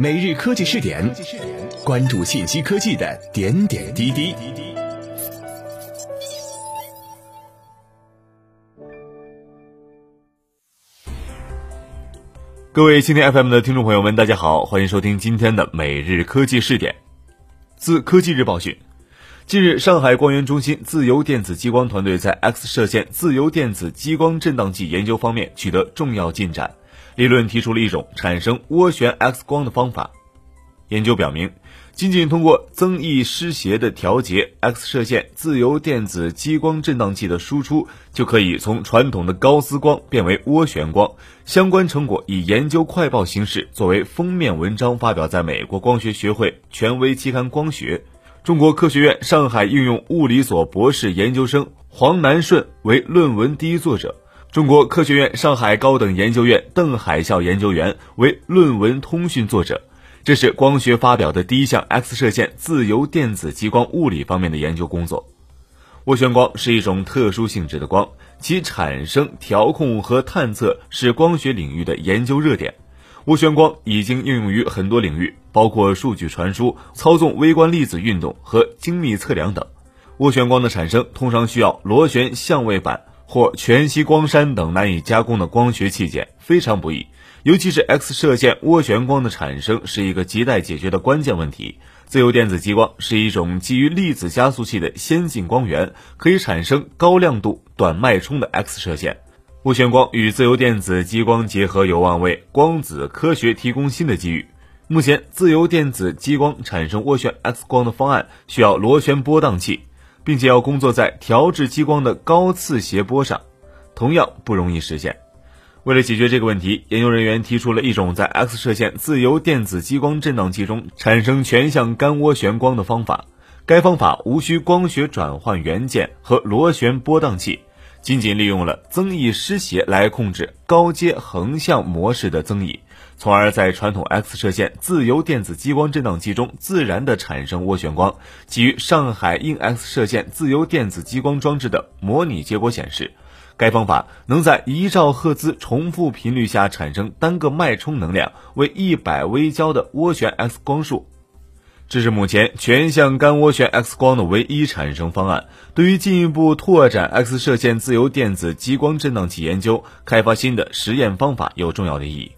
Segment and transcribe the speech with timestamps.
[0.00, 1.12] 每日科技试点，
[1.82, 4.32] 关注信息科技的点点滴滴。
[12.72, 16.94] 各位蜻蜓 FM 的听众朋友们，大家好，欢迎收听今天的每日科技试点。
[17.76, 18.78] 自科技日报讯，
[19.46, 26.72] 近日，上海光源中心自由电子激光团队在 X 射线自由电子激光振荡器研究方面取得重要进展。
[27.16, 30.10] 理论提出了一种产生涡旋 X 光的方法。
[30.88, 31.52] 研究表明，
[31.92, 41.12] 仅仅通过增益湿邪的调节，X 射线自由电子激光振荡器的输出就可以从传统的高斯光变为涡旋光。
[41.44, 48.02] 相关成果以研究快报形式作为封面文章发表在美国光学学会权威期刊《光学》。
[48.42, 54.16] 中国科学院上海应用物理所博士研究生黄南顺为论文第一作者。
[54.50, 59.82] 中国科学院上海高等研究院邓海啸研究员为论文通讯作者，
[60.24, 65.28] 这是光学发表的第一项 X 射线自由电子激光物理方面的研究工作。
[66.06, 68.08] 涡旋光是一种特殊性质的光，
[68.40, 72.74] 其产生、调控和探测是光学领域的研究热点。
[73.26, 79.66] 涡旋光已经应用于很多领域，包括数据传输、操纵微观粒子运动和精密测量等。
[80.16, 83.02] 涡旋光的产生通常需要螺旋相位板。
[83.30, 87.08] 或全息光栅等难以加工的光学器件非常不易，
[87.42, 91.78] 尤其是 X 射线涡旋光的产生是一个亟待解决的关键问题。
[92.06, 99.18] 自由电子激光是一种基于粒子加速器的先进光源，可以产生高亮度、短脉冲的 X 射线。
[99.64, 104.46] 涡旋光与自由电子激光结合，有望为光子科学提供新的机遇。
[104.86, 109.80] 目前，自由电子激光产生涡旋 X 光的方案需要螺旋波荡器。
[110.28, 113.40] 并且要工作在调制激光的高次谐波上，
[113.94, 115.20] 同样不容易实现。
[115.84, 123.24] 为了解决这个问题，研究人员提出了一种在 X 射线自由电子激光振荡器中产生全向干涡旋光的方法。
[123.64, 127.60] 该方法无需光学转换元件和螺旋波荡器，
[128.02, 132.80] 仅仅利用了增益湿邪来控制高阶横向模式的增益。
[133.18, 138.14] 从而在传统 X 射线自由电子激光振荡器中自然地产生涡旋光。
[138.46, 143.12] 基于上海硬 X 射线自由电子激光装置的模拟结果显示，
[143.56, 151.08] 该方法能在一兆赫兹重复频率下产生单个脉冲能量为一百微焦的涡旋 X 光束。
[151.88, 155.48] 这是目前全向干涡旋 X 光的唯一产生方案。
[155.74, 162.37] 对于进一步拓展 X 射线自由电子激光振荡器研究，开发新的实验方法有重要的意义。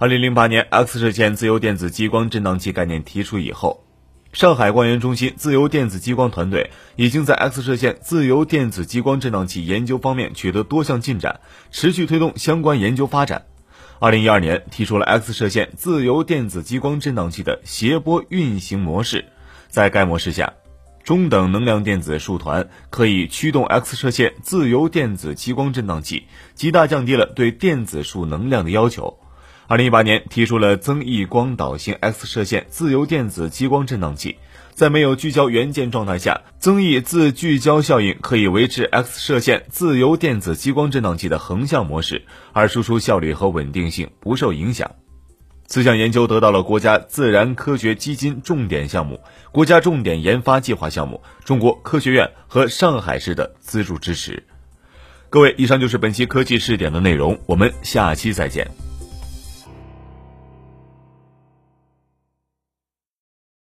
[0.00, 3.82] 二零零八年，X 射线自由电子激光振荡器概念提出以后，
[4.32, 11.40] 上海光源中心自由电子激光团队已经在 X 射线自由电子激光振荡器研究方面取得多项进展，
[11.72, 13.46] 持续推动相关研究发展。
[13.98, 19.24] 二零一二年，提出了 X 射线自由电子激光振荡器的谐波运行模式，
[19.66, 20.52] 在该模式下，
[21.02, 29.18] 中等能量电子束团可以驱动 X 射线自由电子激光振荡器，极大降低了对电子束能量的要求。
[29.70, 34.38] 二零一八年提出了增益光导型 X 射线自由电子激光振荡器，
[34.72, 42.24] 在没有聚焦元件状态下，增益自聚焦效应可以维持 X 射线自由电子激光振荡器的横向模式，
[42.54, 44.90] 而输出效率和稳定性不受影响。
[45.66, 49.20] 此项研究得到了国家自然科学基金重点项目、
[49.52, 54.42] 国家重点研发计划项目、中国科学院和上海市的资助支持。
[55.28, 58.66] 各位，以上就是本期科技试点的内容，我们下期再见。